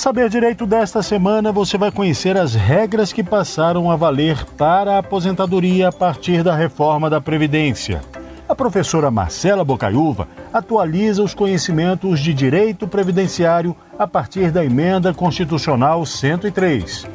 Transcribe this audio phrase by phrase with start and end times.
[0.00, 4.98] Saber Direito desta semana, você vai conhecer as regras que passaram a valer para a
[5.00, 8.00] aposentadoria a partir da reforma da Previdência.
[8.48, 16.06] A professora Marcela Bocaiúva atualiza os conhecimentos de direito previdenciário a partir da emenda constitucional
[16.06, 17.06] 103.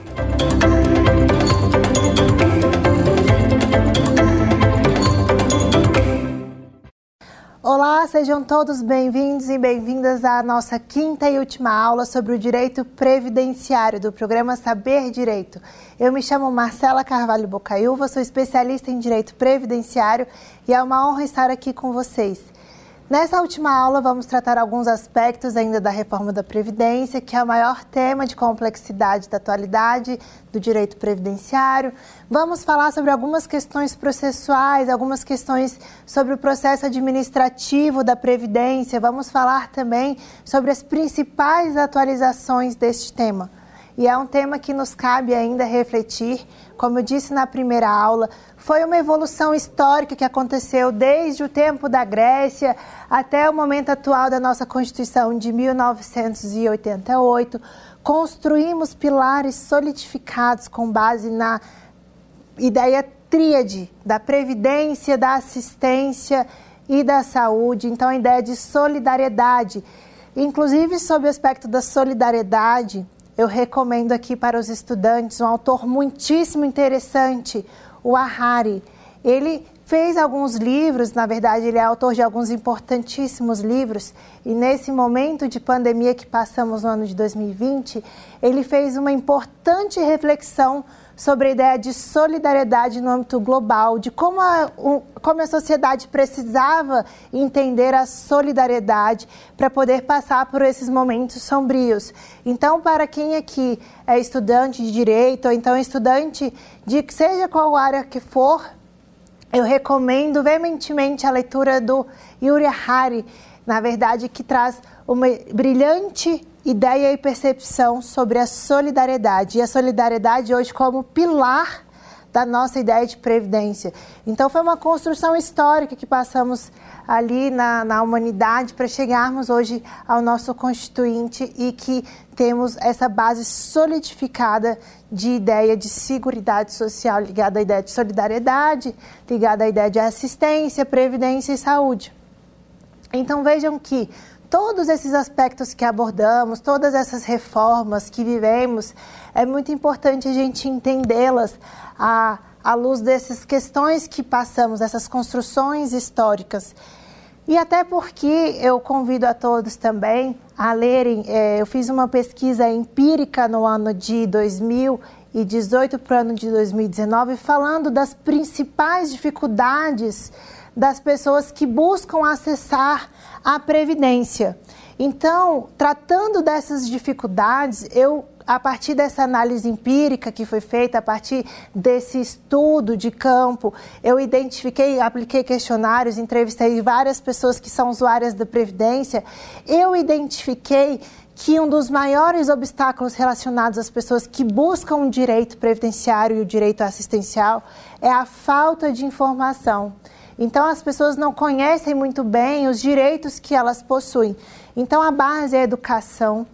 [7.68, 12.86] Olá, sejam todos bem-vindos e bem-vindas à nossa quinta e última aula sobre o direito
[12.86, 15.60] previdenciário do programa Saber Direito.
[16.00, 20.28] Eu me chamo Marcela Carvalho Bocaiúva, sou especialista em direito previdenciário
[20.68, 22.40] e é uma honra estar aqui com vocês.
[23.08, 27.46] Nessa última aula, vamos tratar alguns aspectos ainda da reforma da Previdência, que é o
[27.46, 30.20] maior tema de complexidade da atualidade
[30.52, 31.94] do direito previdenciário.
[32.28, 39.00] Vamos falar sobre algumas questões processuais, algumas questões sobre o processo administrativo da Previdência.
[39.00, 43.52] Vamos falar também sobre as principais atualizações deste tema.
[43.96, 46.46] E é um tema que nos cabe ainda refletir
[46.78, 51.90] como eu disse na primeira aula, foi uma evolução histórica que aconteceu desde o tempo
[51.90, 52.76] da Grécia
[53.10, 57.62] até o momento atual da nossa Constituição de 1988.
[58.04, 61.60] Construímos pilares solidificados com base na
[62.58, 66.46] ideia tríade da previdência, da assistência
[66.88, 67.88] e da saúde.
[67.88, 69.84] Então, a ideia de solidariedade.
[70.36, 73.06] Inclusive, sob o aspecto da solidariedade,
[73.38, 77.66] eu recomendo aqui para os estudantes um autor muitíssimo interessante,
[78.04, 78.82] o Ahari.
[79.24, 84.14] Ele fez alguns livros, na verdade, ele é autor de alguns importantíssimos livros,
[84.46, 88.04] e nesse momento de pandemia que passamos no ano de 2020,
[88.42, 90.84] ele fez uma importante reflexão
[91.16, 94.70] sobre a ideia de solidariedade no âmbito global, de como a,
[95.22, 102.14] como a sociedade precisava entender a solidariedade para poder passar por esses momentos sombrios.
[102.46, 106.54] Então, para quem aqui é estudante de direito, ou então estudante
[106.86, 108.70] de seja qual área que for,
[109.54, 112.06] eu recomendo veementemente a leitura do
[112.44, 113.26] Yuri Hari,
[113.66, 119.60] na verdade, que traz uma brilhante ideia e percepção sobre a solidariedade.
[119.60, 121.86] E a solidariedade hoje como pilar
[122.34, 123.94] da nossa ideia de previdência.
[124.28, 126.70] Então, foi uma construção histórica que passamos
[127.08, 132.04] ali na, na humanidade para chegarmos hoje ao nosso constituinte e que
[132.36, 134.78] temos essa base solidificada
[135.10, 138.94] de ideia de seguridade social ligada à ideia de solidariedade,
[139.30, 142.12] ligada à ideia de assistência, previdência e saúde.
[143.14, 144.10] Então, vejam que
[144.56, 148.96] todos esses aspectos que abordamos, todas essas reformas que vivemos,
[149.34, 151.60] é muito importante a gente entendê-las
[152.00, 156.74] à, à luz dessas questões que passamos, essas construções históricas.
[157.46, 158.26] E até porque
[158.62, 163.94] eu convido a todos também a lerem, é, eu fiz uma pesquisa empírica no ano
[163.94, 170.32] de 2018 para o ano de 2019, falando das principais dificuldades
[170.76, 173.10] das pessoas que buscam acessar
[173.44, 174.58] a previdência.
[174.98, 181.46] Então, tratando dessas dificuldades, eu a partir dessa análise empírica que foi feita, a partir
[181.74, 188.46] desse estudo de campo, eu identifiquei, apliquei questionários, entrevistei várias pessoas que são usuárias da
[188.46, 189.24] Previdência,
[189.68, 191.02] eu identifiquei
[191.34, 196.46] que um dos maiores obstáculos relacionados às pessoas que buscam o direito previdenciário e o
[196.46, 197.64] direito assistencial
[198.00, 199.94] é a falta de informação.
[200.38, 204.36] Então, as pessoas não conhecem muito bem os direitos que elas possuem.
[204.76, 206.46] Então, a base é a educação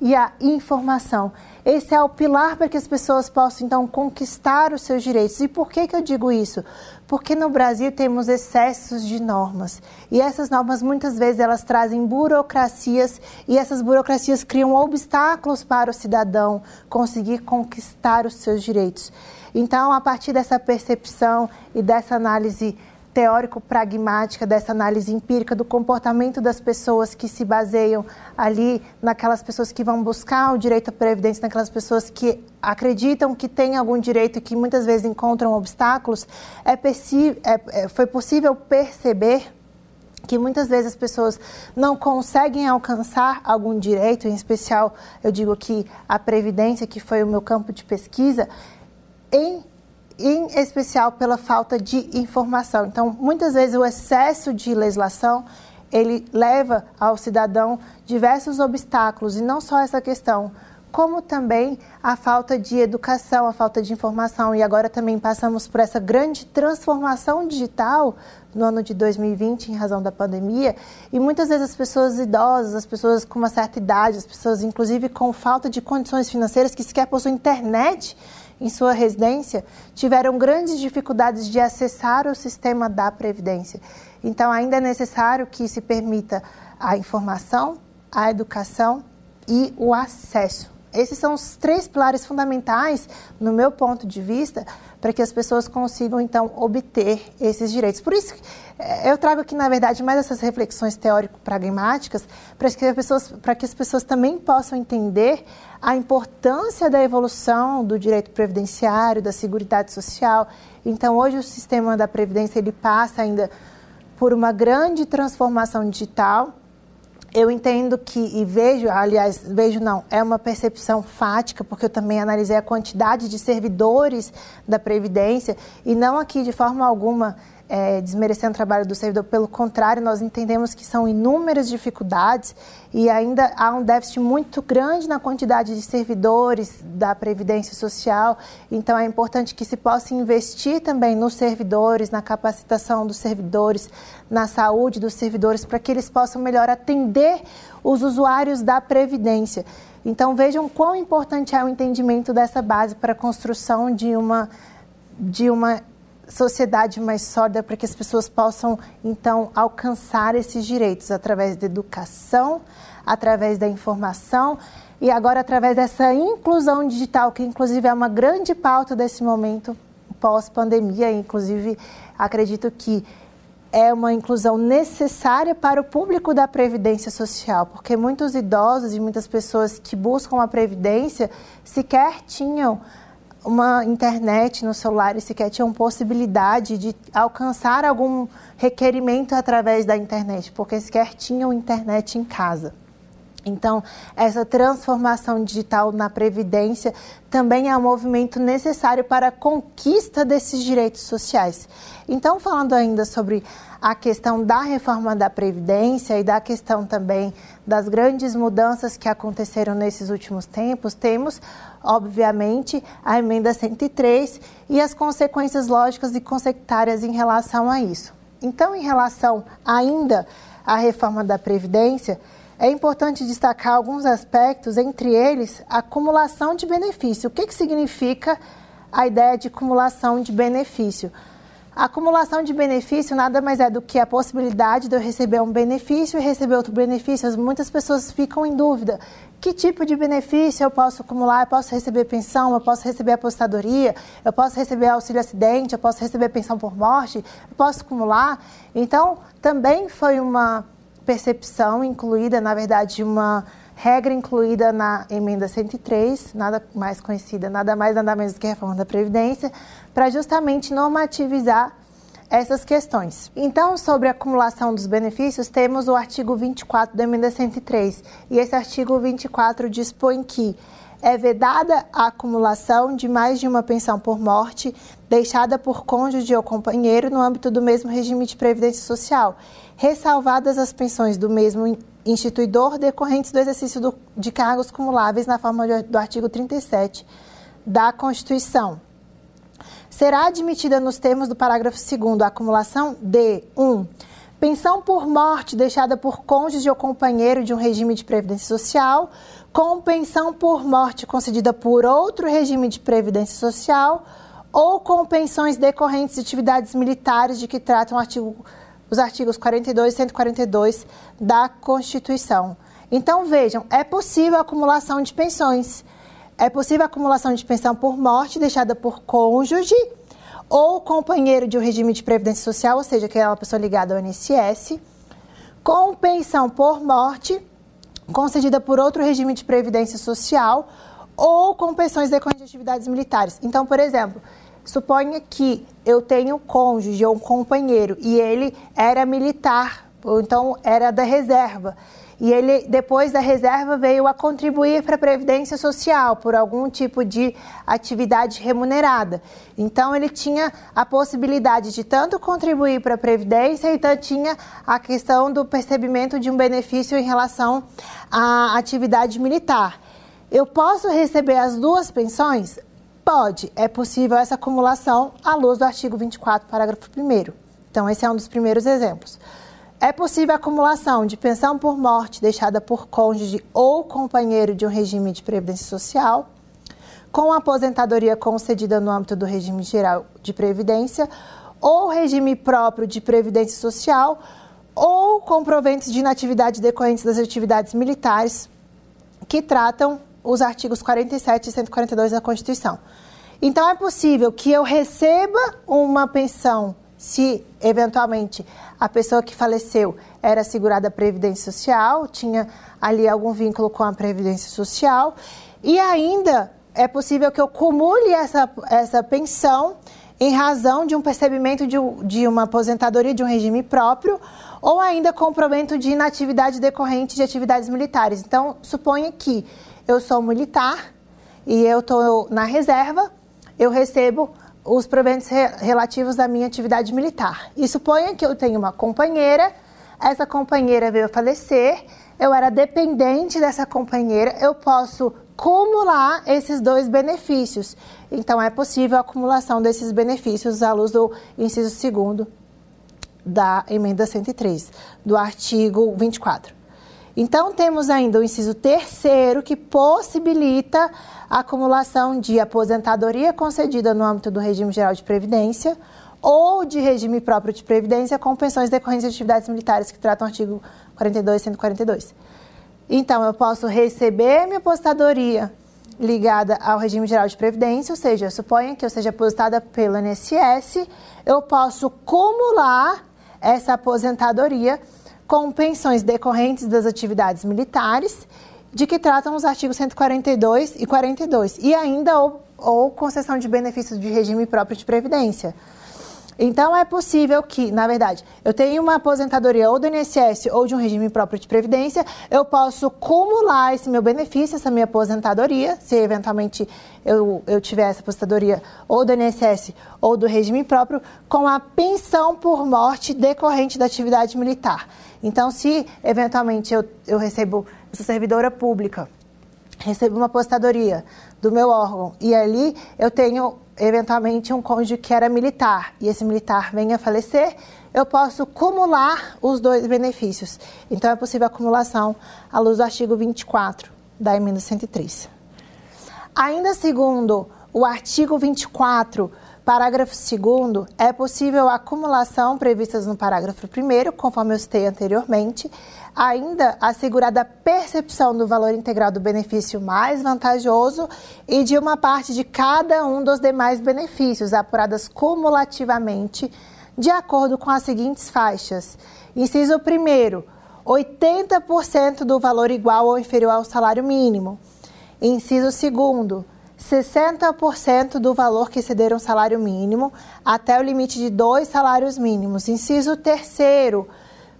[0.00, 1.32] e a informação.
[1.64, 5.40] Esse é o pilar para que as pessoas possam, então, conquistar os seus direitos.
[5.40, 6.64] E por que, que eu digo isso?
[7.06, 9.82] Porque no Brasil temos excessos de normas.
[10.10, 15.94] E essas normas, muitas vezes, elas trazem burocracias e essas burocracias criam obstáculos para o
[15.94, 19.12] cidadão conseguir conquistar os seus direitos.
[19.54, 22.78] Então, a partir dessa percepção e dessa análise
[23.12, 28.04] teórico-pragmática dessa análise empírica do comportamento das pessoas que se baseiam
[28.36, 33.48] ali naquelas pessoas que vão buscar o direito à previdência, naquelas pessoas que acreditam que
[33.48, 36.26] têm algum direito e que muitas vezes encontram obstáculos,
[36.64, 39.52] é, é, é foi possível perceber
[40.26, 41.40] que muitas vezes as pessoas
[41.74, 47.26] não conseguem alcançar algum direito, em especial eu digo que a previdência, que foi o
[47.26, 48.48] meu campo de pesquisa,
[49.32, 49.64] em
[50.26, 52.86] em especial pela falta de informação.
[52.86, 55.44] Então, muitas vezes o excesso de legislação
[55.90, 60.52] ele leva ao cidadão diversos obstáculos e não só essa questão
[60.90, 64.54] como também a falta de educação, a falta de informação.
[64.54, 68.16] E agora também passamos por essa grande transformação digital
[68.54, 70.74] no ano de 2020 em razão da pandemia.
[71.12, 75.08] E muitas vezes as pessoas idosas, as pessoas com uma certa idade, as pessoas inclusive
[75.08, 78.16] com falta de condições financeiras que sequer possuem internet
[78.60, 79.64] em sua residência,
[79.94, 83.80] tiveram grandes dificuldades de acessar o sistema da Previdência.
[84.22, 86.42] Então, ainda é necessário que se permita
[86.78, 87.78] a informação,
[88.12, 89.02] a educação
[89.48, 93.08] e o acesso esses são os três pilares fundamentais,
[93.38, 94.66] no meu ponto de vista,
[95.00, 98.00] para que as pessoas consigam, então, obter esses direitos.
[98.00, 98.34] Por isso,
[98.78, 102.24] eh, eu trago aqui, na verdade, mais essas reflexões teórico-pragmáticas,
[102.58, 105.44] para que, as pessoas, para que as pessoas também possam entender
[105.80, 110.48] a importância da evolução do direito previdenciário, da seguridade social.
[110.84, 113.50] Então, hoje, o sistema da Previdência ele passa ainda
[114.18, 116.52] por uma grande transformação digital,
[117.32, 122.20] eu entendo que, e vejo, aliás, vejo não, é uma percepção fática, porque eu também
[122.20, 124.32] analisei a quantidade de servidores
[124.66, 125.56] da Previdência,
[125.86, 127.36] e não aqui de forma alguma
[127.72, 132.52] é, desmerecendo o trabalho do servidor, pelo contrário, nós entendemos que são inúmeras dificuldades
[132.92, 138.36] e ainda há um déficit muito grande na quantidade de servidores da Previdência Social.
[138.72, 143.88] Então, é importante que se possa investir também nos servidores, na capacitação dos servidores,
[144.28, 147.40] na saúde dos servidores, para que eles possam melhor atender
[147.84, 149.64] os usuários da Previdência.
[150.04, 154.48] Então, vejam quão importante é o entendimento dessa base para a construção de uma,
[155.16, 155.80] de uma
[156.30, 162.60] sociedade mais sólida para que as pessoas possam, então, alcançar esses direitos através da educação,
[163.04, 164.58] através da informação
[165.00, 169.76] e agora através dessa inclusão digital, que inclusive é uma grande pauta desse momento
[170.20, 171.10] pós-pandemia.
[171.10, 171.78] Inclusive,
[172.18, 173.04] acredito que
[173.72, 179.26] é uma inclusão necessária para o público da Previdência Social, porque muitos idosos e muitas
[179.26, 181.30] pessoas que buscam a Previdência
[181.64, 182.80] sequer tinham
[183.44, 188.26] uma internet no celular e sequer tinham possibilidade de alcançar algum
[188.56, 192.74] requerimento através da internet, porque sequer tinham internet em casa.
[193.44, 193.82] Então,
[194.14, 196.92] essa transformação digital na Previdência
[197.30, 201.68] também é um movimento necessário para a conquista desses direitos sociais.
[202.08, 203.42] Então, falando ainda sobre
[203.80, 207.32] a questão da reforma da Previdência e da questão também
[207.66, 211.40] das grandes mudanças que aconteceram nesses últimos tempos, temos,
[211.82, 218.12] obviamente, a emenda 103 e as consequências lógicas e consectárias em relação a isso.
[218.42, 220.26] Então, em relação ainda
[220.64, 222.20] à reforma da Previdência,
[222.58, 227.28] é importante destacar alguns aspectos, entre eles a acumulação de benefício.
[227.28, 228.38] O que, que significa
[228.92, 231.10] a ideia de acumulação de benefício?
[231.74, 235.50] A acumulação de benefício nada mais é do que a possibilidade de eu receber um
[235.50, 237.38] benefício e receber outro benefício.
[237.38, 239.00] Muitas pessoas ficam em dúvida.
[239.40, 241.44] Que tipo de benefício eu posso acumular?
[241.44, 245.98] Eu posso receber pensão, eu posso receber apostadoria, eu posso receber auxílio acidente, eu posso
[246.00, 248.38] receber pensão por morte, eu posso acumular.
[248.74, 250.66] Então, também foi uma
[251.06, 257.94] percepção incluída, na verdade, uma regra incluída na emenda 103, nada mais conhecida, nada mais,
[257.94, 259.50] nada menos que a reforma da Previdência,
[259.94, 261.72] para justamente normativizar
[262.30, 263.30] essas questões.
[263.34, 268.04] Então, sobre a acumulação dos benefícios, temos o artigo 24 da emenda 103.
[268.30, 270.56] E esse artigo 24 dispõe que
[271.02, 274.74] é vedada a acumulação de mais de uma pensão por morte
[275.08, 279.36] deixada por cônjuge ou companheiro no âmbito do mesmo regime de previdência social,
[279.76, 285.66] ressalvadas as pensões do mesmo instituidor decorrentes do exercício do, de cargos cumuláveis na forma
[285.82, 287.04] do artigo 37
[287.66, 288.80] da Constituição.
[290.00, 293.62] Será admitida nos termos do parágrafo 2 a acumulação de 1.
[293.62, 293.86] Um,
[294.40, 299.10] pensão por morte deixada por cônjuge ou companheiro de um regime de previdência social,
[299.52, 304.02] com pensão por morte concedida por outro regime de previdência social
[304.50, 308.34] ou com pensões decorrentes de atividades militares de que tratam artigo,
[308.90, 310.86] os artigos 42 e 142
[311.20, 312.56] da Constituição.
[312.90, 315.84] Então, vejam, é possível a acumulação de pensões.
[316.40, 319.74] É possível a acumulação de pensão por morte deixada por cônjuge
[320.48, 324.80] ou companheiro de um regime de previdência social, ou seja, aquela pessoa ligada ao INSS,
[325.62, 327.38] com pensão por morte
[328.10, 330.66] concedida por outro regime de previdência social
[331.14, 333.38] ou com pensões decorrentes de atividades militares.
[333.42, 334.22] Então, por exemplo,
[334.64, 340.56] suponha que eu tenho um cônjuge ou um companheiro e ele era militar, ou então
[340.62, 341.76] era da reserva
[342.20, 347.02] e ele, depois da reserva, veio a contribuir para a Previdência Social por algum tipo
[347.02, 347.34] de
[347.66, 349.22] atividade remunerada.
[349.56, 354.36] Então, ele tinha a possibilidade de tanto contribuir para a Previdência e tanto tinha
[354.66, 357.64] a questão do percebimento de um benefício em relação
[358.10, 359.80] à atividade militar.
[360.30, 362.58] eu posso receber as duas pensões?
[363.02, 367.32] Pode, é possível essa acumulação à luz do artigo 24, parágrafo 1.
[367.70, 369.18] Então, esse é um dos primeiros exemplos.
[369.82, 374.68] É possível a acumulação de pensão por morte deixada por cônjuge ou companheiro de um
[374.68, 376.28] regime de previdência social,
[377.10, 381.08] com aposentadoria concedida no âmbito do regime geral de previdência
[381.62, 384.20] ou regime próprio de previdência social
[384.74, 388.50] ou com proventos de inatividade decorrentes das atividades militares
[389.26, 392.78] que tratam os artigos 47 e 142 da Constituição.
[393.40, 398.44] Então, é possível que eu receba uma pensão se, eventualmente,
[398.80, 402.48] a pessoa que faleceu era segurada a Previdência Social, tinha
[402.80, 405.14] ali algum vínculo com a Previdência Social,
[405.62, 409.76] e ainda é possível que eu cumule essa, essa pensão
[410.18, 414.18] em razão de um percebimento de, de uma aposentadoria de um regime próprio
[414.62, 418.22] ou ainda com provento de inatividade decorrente de atividades militares.
[418.22, 419.44] Então, suponha que
[419.86, 420.92] eu sou militar
[421.46, 423.10] e eu estou na reserva,
[423.58, 424.30] eu recebo
[424.76, 427.50] os proventos re relativos à minha atividade militar.
[427.56, 429.52] E suponha que eu tenho uma companheira,
[430.00, 431.84] essa companheira veio falecer,
[432.18, 437.76] eu era dependente dessa companheira, eu posso acumular esses dois benefícios.
[438.12, 442.28] Então, é possível a acumulação desses benefícios à luz do inciso 2
[443.24, 444.70] da emenda 103,
[445.04, 446.59] do artigo 24.
[447.22, 450.90] Então, temos ainda o inciso terceiro, que possibilita
[451.28, 455.76] a acumulação de aposentadoria concedida no âmbito do regime geral de previdência
[456.22, 460.30] ou de regime próprio de previdência com pensões decorrentes de atividades militares que tratam o
[460.30, 460.62] artigo
[460.96, 462.14] 42 e 142.
[462.88, 465.52] Então, eu posso receber minha aposentadoria
[466.00, 470.88] ligada ao regime geral de previdência, ou seja, suponha que eu seja aposentada pelo INSS,
[471.26, 473.04] eu posso acumular
[473.42, 474.80] essa aposentadoria
[475.30, 478.26] com pensões decorrentes das atividades militares,
[478.74, 484.00] de que tratam os artigos 142 e 42, e ainda ou, ou concessão de benefícios
[484.00, 485.54] de regime próprio de previdência.
[486.36, 490.74] Então, é possível que, na verdade, eu tenha uma aposentadoria ou do INSS ou de
[490.74, 495.94] um regime próprio de previdência, eu posso acumular esse meu benefício, essa minha aposentadoria, se
[495.94, 496.68] eventualmente
[497.04, 502.34] eu, eu tiver essa aposentadoria ou do INSS ou do regime próprio, com a pensão
[502.34, 504.88] por morte decorrente da atividade militar.
[505.22, 509.08] Então, se eventualmente eu, eu recebo, eu sou servidora pública,
[509.78, 511.04] recebo uma apostadoria
[511.40, 516.24] do meu órgão e ali eu tenho eventualmente um cônjuge que era militar e esse
[516.24, 517.56] militar venha a falecer,
[517.92, 520.60] eu posso acumular os dois benefícios.
[520.90, 522.14] Então é possível acumulação
[522.52, 525.28] à luz do artigo 24 da emenda 103.
[526.34, 529.30] Ainda segundo o artigo 24
[529.64, 535.70] Parágrafo 2 é possível a acumulação previstas no parágrafo 1 conforme eu citei anteriormente,
[536.16, 541.08] ainda assegurada a percepção do valor integral do benefício mais vantajoso
[541.46, 546.50] e de uma parte de cada um dos demais benefícios, apuradas cumulativamente,
[546.96, 548.96] de acordo com as seguintes faixas.
[549.36, 550.42] Inciso 1
[550.86, 554.58] 80% do valor igual ou inferior ao salário mínimo.
[555.20, 556.44] Inciso 2
[556.80, 560.12] 60% do valor que exceder um salário mínimo
[560.44, 562.68] até o limite de dois salários mínimos.
[562.68, 564.08] Inciso terceiro,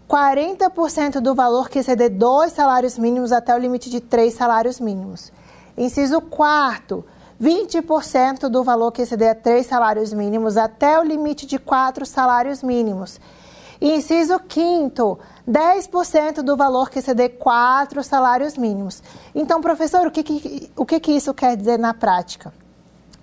[0.08, 5.32] 40% do valor que exceder dois salários mínimos até o limite de três salários mínimos.
[5.78, 7.04] Inciso quarto,
[7.40, 13.18] 20% do valor que exceder três salários mínimos até o limite de quatro salários mínimos.
[13.80, 15.18] Inciso quinto,
[15.48, 19.02] 10% do valor que exceder quatro salários mínimos.
[19.34, 22.52] Então, professor, o que, que, o que, que isso quer dizer na prática?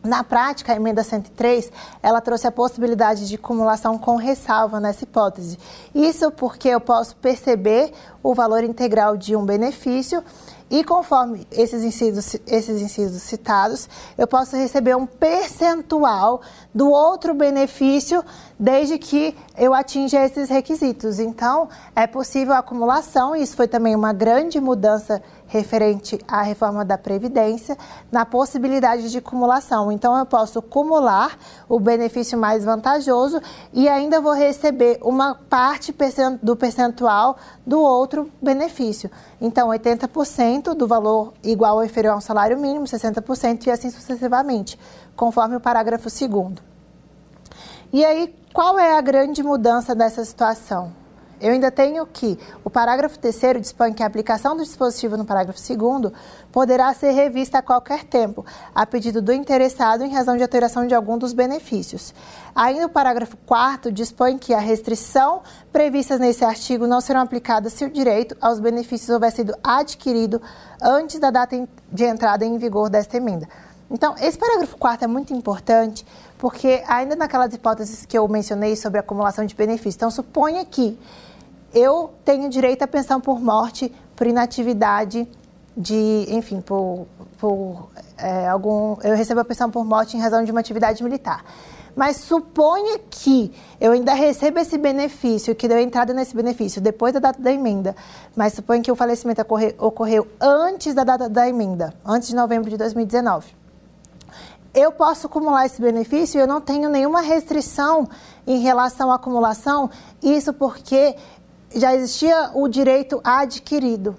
[0.03, 1.71] Na prática, a emenda 103,
[2.01, 5.59] ela trouxe a possibilidade de acumulação com ressalva nessa hipótese.
[5.93, 7.91] Isso porque eu posso perceber
[8.23, 10.23] o valor integral de um benefício
[10.69, 16.41] e conforme esses incisos, esses incisos citados, eu posso receber um percentual
[16.73, 18.23] do outro benefício
[18.59, 21.19] desde que eu atinja esses requisitos.
[21.19, 26.83] Então, é possível a acumulação, e isso foi também uma grande mudança referente à reforma
[26.83, 27.77] da Previdência,
[28.11, 29.91] na possibilidade de acumulação.
[29.91, 31.37] Então, eu posso acumular
[31.67, 33.41] o benefício mais vantajoso
[33.73, 35.95] e ainda vou receber uma parte
[36.41, 39.09] do percentual do outro benefício.
[39.39, 44.77] Então, 80% do valor igual ou inferior ao salário mínimo, 60% e assim sucessivamente,
[45.15, 46.53] conforme o parágrafo 2.
[47.93, 51.06] E aí, qual é a grande mudança dessa situação?
[51.39, 55.59] Eu ainda tenho que o parágrafo terceiro dispõe que a aplicação do dispositivo no parágrafo
[55.59, 56.11] segundo
[56.51, 60.95] poderá ser revista a qualquer tempo, a pedido do interessado em razão de alteração de
[60.95, 62.13] algum dos benefícios.
[62.55, 65.41] Ainda o parágrafo 4 dispõe que a restrição
[65.71, 70.41] previstas nesse artigo não serão aplicadas se o direito aos benefícios houver sido adquirido
[70.81, 73.47] antes da data de entrada em vigor desta emenda.
[73.89, 76.05] Então, esse parágrafo 4 é muito importante
[76.37, 80.99] porque, ainda naquelas hipóteses que eu mencionei sobre acumulação de benefícios, então suponha que
[81.77, 85.27] eu tenho direito à pensão por morte, por inatividade
[85.75, 87.05] de, enfim, por,
[87.37, 88.97] por é, algum.
[89.03, 91.45] Eu recebo a pensão por morte em razão de uma atividade militar.
[91.95, 97.19] Mas suponha que eu ainda receba esse benefício, que deu entrada nesse benefício depois da
[97.19, 97.95] data da emenda,
[98.35, 102.69] mas suponha que o falecimento ocorre, ocorreu antes da data da emenda, antes de novembro
[102.69, 103.57] de 2019
[104.77, 108.07] eu posso acumular esse benefício e eu não tenho nenhuma restrição
[108.45, 109.89] em relação à acumulação,
[110.21, 111.15] isso porque
[111.73, 114.17] já existia o direito adquirido.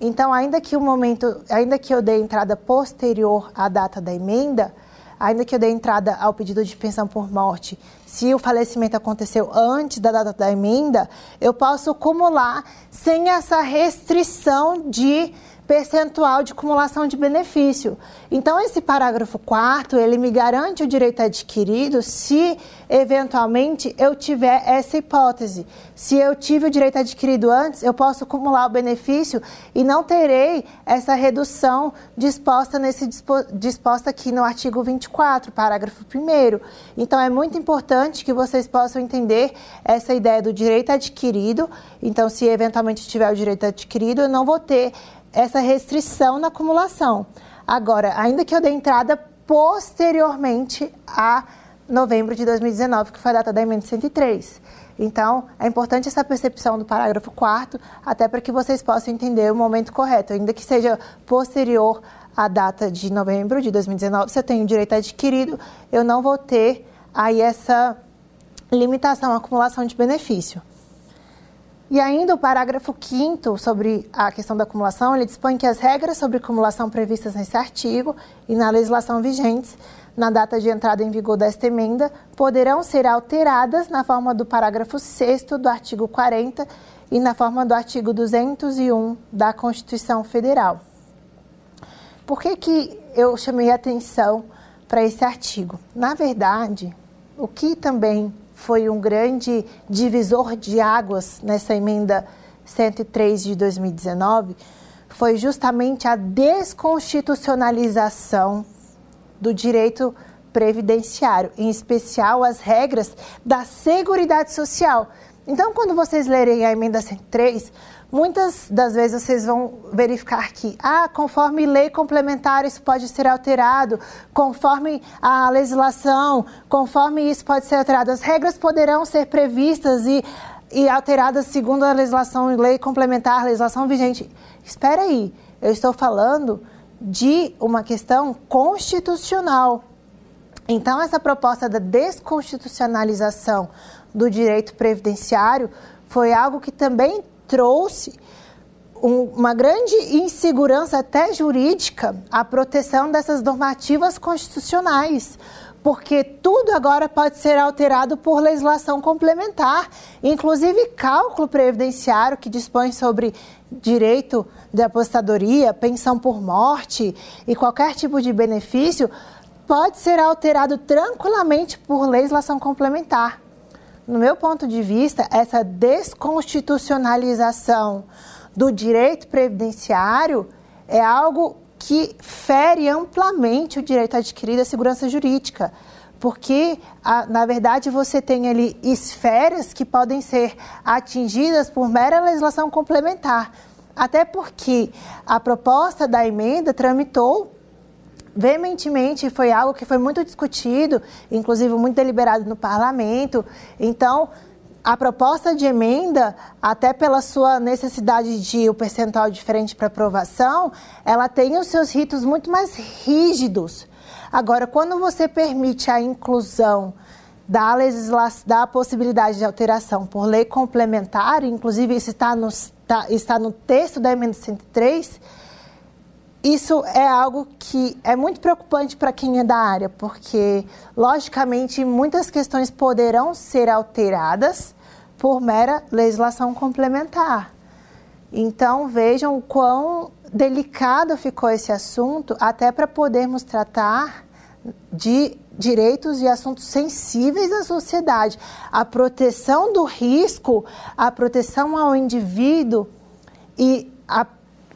[0.00, 4.72] Então, ainda que o momento, ainda que eu dê entrada posterior à data da emenda,
[5.18, 9.50] ainda que eu dê entrada ao pedido de pensão por morte, se o falecimento aconteceu
[9.52, 11.08] antes da data da emenda,
[11.40, 15.34] eu posso acumular sem essa restrição de
[15.68, 17.98] percentual de acumulação de benefício.
[18.30, 22.56] Então, esse parágrafo 4 ele me garante o direito adquirido se,
[22.88, 25.66] eventualmente, eu tiver essa hipótese.
[25.94, 29.42] Se eu tive o direito adquirido antes, eu posso acumular o benefício
[29.74, 33.06] e não terei essa redução disposta, nesse,
[33.52, 36.60] disposta aqui no artigo 24, parágrafo 1
[36.96, 39.52] Então, é muito importante que vocês possam entender
[39.84, 41.68] essa ideia do direito adquirido.
[42.02, 44.94] Então, se eventualmente tiver o direito adquirido, eu não vou ter
[45.32, 47.26] essa restrição na acumulação.
[47.66, 49.16] Agora, ainda que eu dê entrada
[49.46, 51.44] posteriormente a
[51.88, 54.60] novembro de 2019, que foi a data da emenda 103.
[54.98, 59.54] Então, é importante essa percepção do parágrafo 4 até para que vocês possam entender o
[59.54, 62.02] momento correto, ainda que seja posterior
[62.36, 65.58] à data de novembro de 2019, se eu tenho direito adquirido,
[65.90, 67.96] eu não vou ter aí essa
[68.70, 70.60] limitação à acumulação de benefício.
[71.90, 76.18] E ainda o parágrafo 5 sobre a questão da acumulação, ele dispõe que as regras
[76.18, 78.14] sobre acumulação previstas nesse artigo
[78.46, 79.76] e na legislação vigentes
[80.18, 84.98] na data de entrada em vigor desta emenda poderão ser alteradas na forma do parágrafo
[84.98, 86.66] 6 do artigo 40
[87.08, 90.80] e na forma do artigo 201 da Constituição Federal.
[92.26, 94.44] Por que, que eu chamei a atenção
[94.88, 95.78] para esse artigo?
[95.94, 96.94] Na verdade,
[97.38, 102.26] o que também foi um grande divisor de águas nessa emenda
[102.64, 104.56] 103 de 2019
[105.08, 108.66] foi justamente a desconstitucionalização
[109.40, 110.12] do direito
[110.52, 113.16] previdenciário, em especial as regras
[113.46, 115.08] da Seguridade Social.
[115.46, 117.72] Então, quando vocês lerem a emenda 103,
[118.10, 124.00] Muitas das vezes vocês vão verificar que, ah, conforme lei complementar, isso pode ser alterado,
[124.32, 128.10] conforme a legislação, conforme isso pode ser alterado.
[128.10, 130.24] As regras poderão ser previstas e,
[130.72, 134.30] e alteradas segundo a legislação, lei complementar, legislação vigente.
[134.64, 136.62] Espera aí, eu estou falando
[136.98, 139.84] de uma questão constitucional.
[140.66, 143.68] Então, essa proposta da desconstitucionalização
[144.14, 145.68] do direito previdenciário
[146.06, 148.12] foi algo que também trouxe
[149.02, 155.38] um, uma grande insegurança até jurídica à proteção dessas normativas constitucionais,
[155.82, 159.88] porque tudo agora pode ser alterado por legislação complementar,
[160.22, 163.34] inclusive cálculo previdenciário que dispõe sobre
[163.70, 167.14] direito de apostadoria, pensão por morte
[167.46, 169.10] e qualquer tipo de benefício
[169.66, 173.47] pode ser alterado tranquilamente por legislação complementar
[174.08, 178.04] no meu ponto de vista, essa desconstitucionalização
[178.56, 180.48] do direito previdenciário
[180.88, 185.70] é algo que fere amplamente o direito adquirido à segurança jurídica.
[186.18, 186.80] Porque,
[187.28, 193.52] na verdade, você tem ali esferas que podem ser atingidas por mera legislação complementar.
[193.94, 194.90] Até porque
[195.26, 197.57] a proposta da emenda tramitou
[198.38, 203.44] veementemente, foi algo que foi muito discutido, inclusive muito deliberado no parlamento.
[203.80, 204.28] Então,
[204.84, 210.70] a proposta de emenda, até pela sua necessidade de o um percentual diferente para aprovação,
[211.04, 213.88] ela tem os seus ritos muito mais rígidos.
[214.30, 216.94] Agora, quando você permite a inclusão
[217.48, 217.74] da,
[218.46, 223.98] da possibilidade de alteração por lei complementar, inclusive isso está no, está, está no texto
[223.98, 225.20] da emenda 103,
[226.42, 230.64] isso é algo que é muito preocupante para quem é da área, porque,
[230.96, 234.74] logicamente, muitas questões poderão ser alteradas
[235.18, 237.52] por mera legislação complementar.
[238.32, 244.24] Então vejam o quão delicado ficou esse assunto, até para podermos tratar
[244.92, 248.38] de direitos e assuntos sensíveis à sociedade.
[248.70, 250.64] A proteção do risco,
[250.96, 252.86] a proteção ao indivíduo
[253.58, 254.24] e a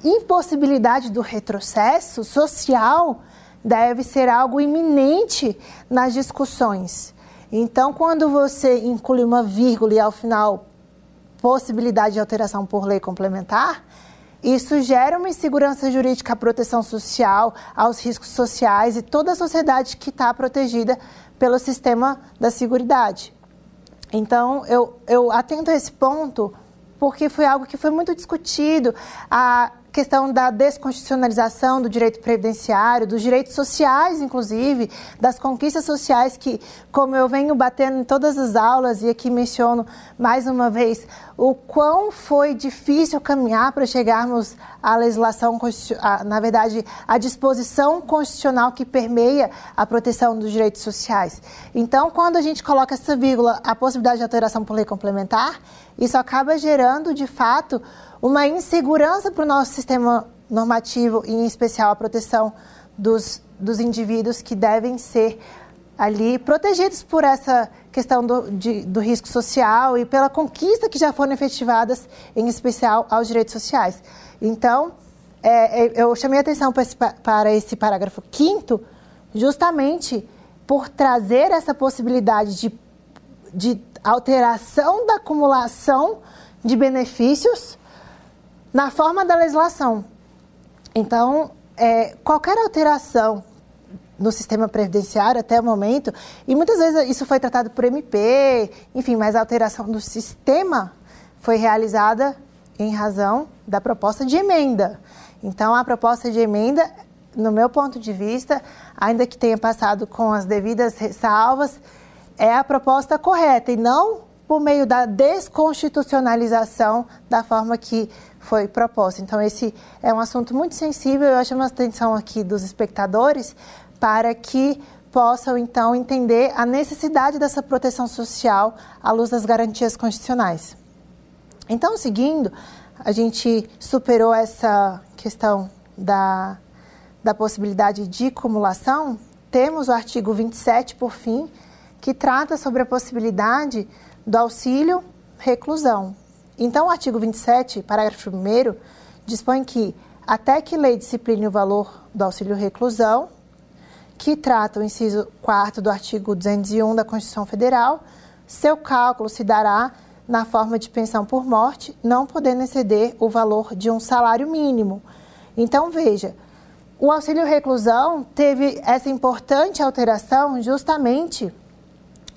[0.04, 3.22] impossibilidade do retrocesso social
[3.64, 7.14] deve ser algo iminente nas discussões.
[7.50, 10.66] Então, quando você inclui uma vírgula e ao final
[11.40, 13.84] possibilidade de alteração por lei complementar,
[14.42, 19.96] isso gera uma insegurança jurídica à proteção social, aos riscos sociais e toda a sociedade
[19.96, 20.98] que está protegida
[21.38, 23.32] pelo sistema da Seguridade.
[24.12, 26.52] Então, eu, eu atento a esse ponto
[26.98, 28.94] porque foi algo que foi muito discutido.
[29.30, 36.58] A, questão da desconstitucionalização do direito previdenciário, dos direitos sociais, inclusive, das conquistas sociais que,
[36.90, 39.86] como eu venho batendo em todas as aulas e aqui menciono
[40.18, 45.58] mais uma vez, o quão foi difícil caminhar para chegarmos à legislação,
[46.24, 51.42] na verdade, à disposição constitucional que permeia a proteção dos direitos sociais.
[51.74, 55.60] Então, quando a gente coloca essa vírgula, a possibilidade de alteração por lei complementar,
[55.98, 57.82] isso acaba gerando, de fato,
[58.22, 62.52] uma insegurança para o nosso sistema normativo, e em especial a proteção
[62.96, 65.40] dos, dos indivíduos que devem ser
[65.98, 71.12] ali protegidos por essa questão do, de, do risco social e pela conquista que já
[71.12, 74.00] foram efetivadas, em especial aos direitos sociais.
[74.40, 74.92] Então,
[75.42, 78.80] é, é eu chamei atenção para esse, para esse parágrafo quinto,
[79.34, 80.28] justamente
[80.66, 82.78] por trazer essa possibilidade de,
[83.52, 86.18] de alteração da acumulação
[86.64, 87.76] de benefícios
[88.72, 90.04] na forma da legislação.
[90.94, 93.44] Então, é, qualquer alteração
[94.18, 96.12] no sistema previdenciário até o momento,
[96.46, 100.92] e muitas vezes isso foi tratado por MP, enfim, mas a alteração do sistema
[101.40, 102.36] foi realizada
[102.78, 105.00] em razão da proposta de emenda.
[105.42, 106.88] Então, a proposta de emenda,
[107.34, 108.62] no meu ponto de vista,
[108.96, 111.80] ainda que tenha passado com as devidas ressalvas,
[112.38, 118.08] é a proposta correta e não por meio da desconstitucionalização da forma que
[118.42, 119.22] foi proposta.
[119.22, 123.56] Então, esse é um assunto muito sensível, eu chamo a atenção aqui dos espectadores
[123.98, 130.76] para que possam, então, entender a necessidade dessa proteção social à luz das garantias constitucionais.
[131.68, 132.52] Então, seguindo,
[132.98, 136.58] a gente superou essa questão da,
[137.22, 139.18] da possibilidade de acumulação,
[139.50, 141.48] temos o artigo 27, por fim,
[142.00, 143.86] que trata sobre a possibilidade
[144.26, 145.04] do auxílio
[145.38, 146.16] reclusão.
[146.64, 148.76] Então, o artigo 27, parágrafo 1
[149.26, 149.92] dispõe que,
[150.24, 153.30] até que lei discipline o valor do auxílio reclusão,
[154.16, 158.04] que trata o inciso 4 do artigo 201 da Constituição Federal,
[158.46, 159.90] seu cálculo se dará
[160.28, 165.02] na forma de pensão por morte, não podendo exceder o valor de um salário mínimo.
[165.56, 166.32] Então, veja,
[166.96, 171.52] o auxílio reclusão teve essa importante alteração justamente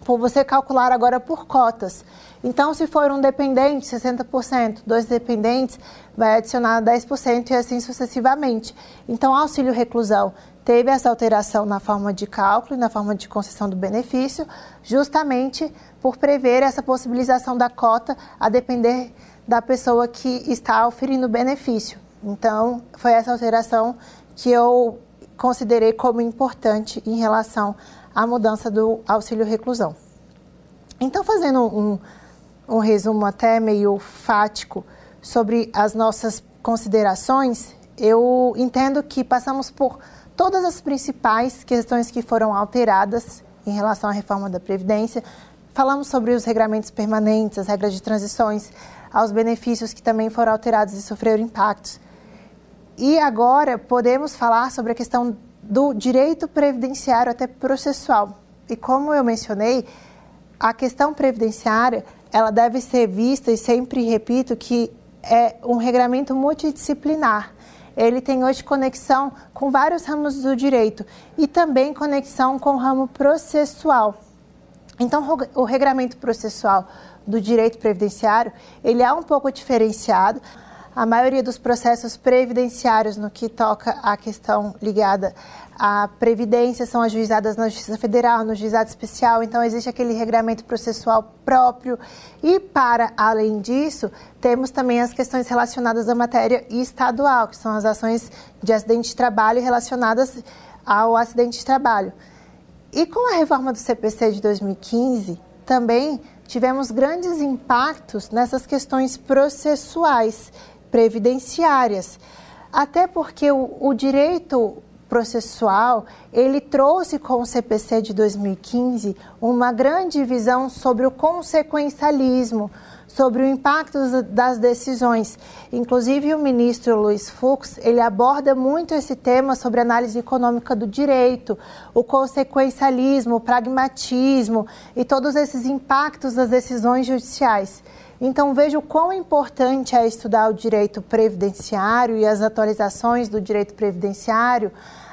[0.03, 2.03] por você calcular agora por cotas.
[2.45, 5.79] Então, se for um dependente, 60%, dois dependentes,
[6.15, 8.75] vai adicionar 10% e assim sucessivamente.
[9.09, 10.31] Então, auxílio reclusão
[10.63, 14.47] teve essa alteração na forma de cálculo e na forma de concessão do benefício,
[14.83, 19.11] justamente por prever essa possibilização da cota a depender
[19.47, 21.97] da pessoa que está oferindo o benefício.
[22.23, 23.95] Então, foi essa alteração
[24.35, 24.99] que eu
[25.35, 27.75] considerei como importante em relação
[28.13, 29.95] à mudança do auxílio reclusão.
[30.99, 31.99] Então, fazendo um,
[32.67, 34.85] um resumo até meio fático
[35.21, 39.99] sobre as nossas considerações, eu entendo que passamos por
[40.35, 45.23] todas as principais questões que foram alteradas em relação à reforma da Previdência.
[45.73, 48.71] Falamos sobre os regramentos permanentes, as regras de transições,
[49.11, 51.99] aos benefícios que também foram alterados e sofreram impactos.
[52.97, 58.39] E agora podemos falar sobre a questão do direito previdenciário até processual.
[58.69, 59.85] E como eu mencionei,
[60.59, 64.91] a questão previdenciária ela deve ser vista, e sempre repito, que
[65.23, 67.53] é um regramento multidisciplinar.
[67.95, 71.05] Ele tem hoje conexão com vários ramos do direito
[71.37, 74.15] e também conexão com o ramo processual.
[74.99, 76.89] Então, o regramento processual
[77.25, 78.51] do direito previdenciário,
[78.83, 80.41] ele é um pouco diferenciado.
[80.95, 85.35] A maioria dos processos previdenciários no que toca à questão ligada
[85.77, 91.35] a previdência são ajuizadas na Justiça Federal, no Juizado Especial, então existe aquele regramento processual
[91.43, 91.99] próprio.
[92.41, 97.83] E, para além disso, temos também as questões relacionadas à matéria estadual, que são as
[97.83, 98.31] ações
[98.63, 100.41] de acidente de trabalho relacionadas
[100.85, 102.13] ao acidente de trabalho.
[102.93, 110.53] E com a reforma do CPC de 2015, também tivemos grandes impactos nessas questões processuais,
[110.95, 112.17] previdenciárias.
[112.71, 114.77] Até porque o, o direito
[115.09, 122.71] processual, ele trouxe com o CPC de 2015 uma grande visão sobre o consequencialismo,
[123.09, 125.37] sobre o impacto das decisões.
[125.69, 131.59] Inclusive o ministro Luiz Fux, ele aborda muito esse tema sobre análise econômica do direito,
[131.93, 137.83] o consequencialismo, o pragmatismo e todos esses impactos das decisões judiciais.
[138.19, 143.73] Então veja o quão importante é estudar o direito previdenciário e as atualizações do direito
[143.73, 144.71] previdenciário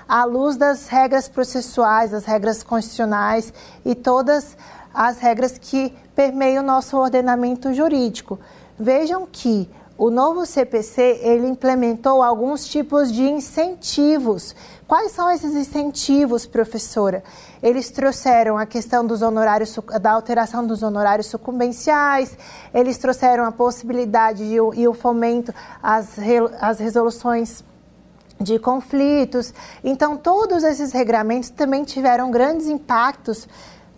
[0.09, 3.53] à luz das regras processuais, das regras constitucionais
[3.85, 4.57] e todas
[4.95, 8.38] as regras que permeiam o nosso ordenamento jurídico.
[8.79, 14.55] Vejam que o novo CPC ele implementou alguns tipos de incentivos.
[14.87, 17.23] Quais são esses incentivos, professora?
[17.62, 22.37] Eles trouxeram a questão dos honorários, da alteração dos honorários sucumbenciais,
[22.75, 26.16] eles trouxeram a possibilidade de, e o fomento às,
[26.79, 27.64] resoluções
[28.40, 29.55] de conflitos.
[29.85, 33.49] Então, todos esses regramentos também tiveram grandes impactos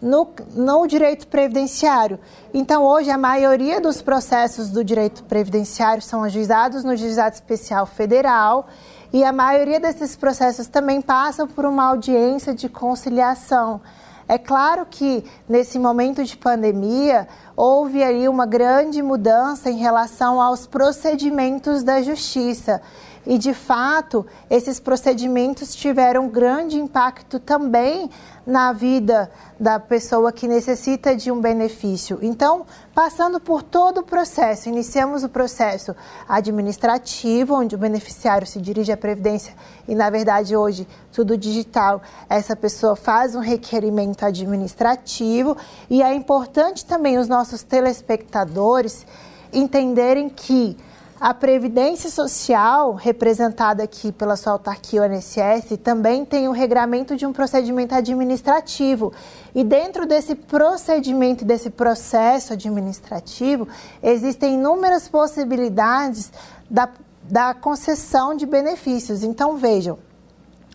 [0.00, 2.20] no, no direito previdenciário.
[2.52, 8.68] Então, hoje, a maioria dos processos do direito previdenciário são ajuizados no Juizado Especial Federal
[9.14, 13.80] e a maioria desses processos também passam por uma audiência de conciliação.
[14.26, 20.66] É claro que nesse momento de pandemia houve aí uma grande mudança em relação aos
[20.66, 22.82] procedimentos da justiça.
[23.26, 28.10] E de fato, esses procedimentos tiveram grande impacto também
[28.46, 32.18] na vida da pessoa que necessita de um benefício.
[32.20, 35.96] Então, passando por todo o processo, iniciamos o processo
[36.28, 39.54] administrativo, onde o beneficiário se dirige à Previdência
[39.88, 45.56] e, na verdade, hoje, tudo digital, essa pessoa faz um requerimento administrativo.
[45.88, 49.06] E é importante também os nossos telespectadores
[49.52, 50.76] entenderem que
[51.24, 57.32] a Previdência Social, representada aqui pela sua autarquia ONSS, também tem o regramento de um
[57.32, 59.10] procedimento administrativo.
[59.54, 63.66] E dentro desse procedimento, desse processo administrativo,
[64.02, 66.30] existem inúmeras possibilidades
[66.70, 66.90] da,
[67.22, 69.22] da concessão de benefícios.
[69.22, 69.98] Então, vejam,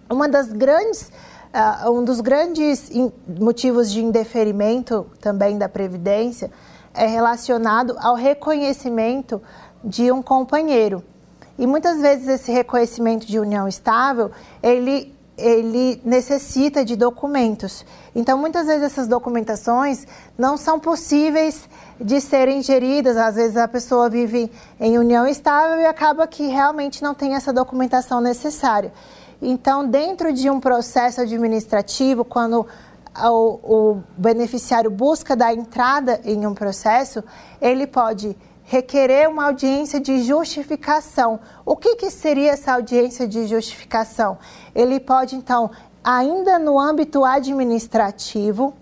[0.10, 1.12] uma das grandes.
[1.52, 2.92] Uh, um dos grandes
[3.40, 6.52] motivos de indeferimento também da Previdência
[6.94, 9.42] é relacionado ao reconhecimento
[9.84, 11.04] de um companheiro.
[11.58, 14.32] E muitas vezes esse reconhecimento de união estável,
[14.64, 17.86] ele ele necessita de documentos.
[18.14, 20.06] Então, muitas vezes essas documentações
[20.38, 21.68] não são possíveis
[22.00, 23.16] de serem geridas.
[23.18, 27.54] Às vezes a pessoa vive em união estável e acaba que realmente não tem essa
[27.54, 28.92] documentação necessária.
[29.42, 32.68] Então, dentro de um processo administrativo, quando
[33.18, 37.24] o, o beneficiário busca dar entrada em um processo,
[37.62, 38.36] ele pode
[38.70, 41.40] requerer uma audiência de justificação.
[41.66, 44.38] O que, que seria essa audiência de justificação?
[44.76, 45.72] Ele pode, então,
[46.04, 48.76] ainda no âmbito administrativo,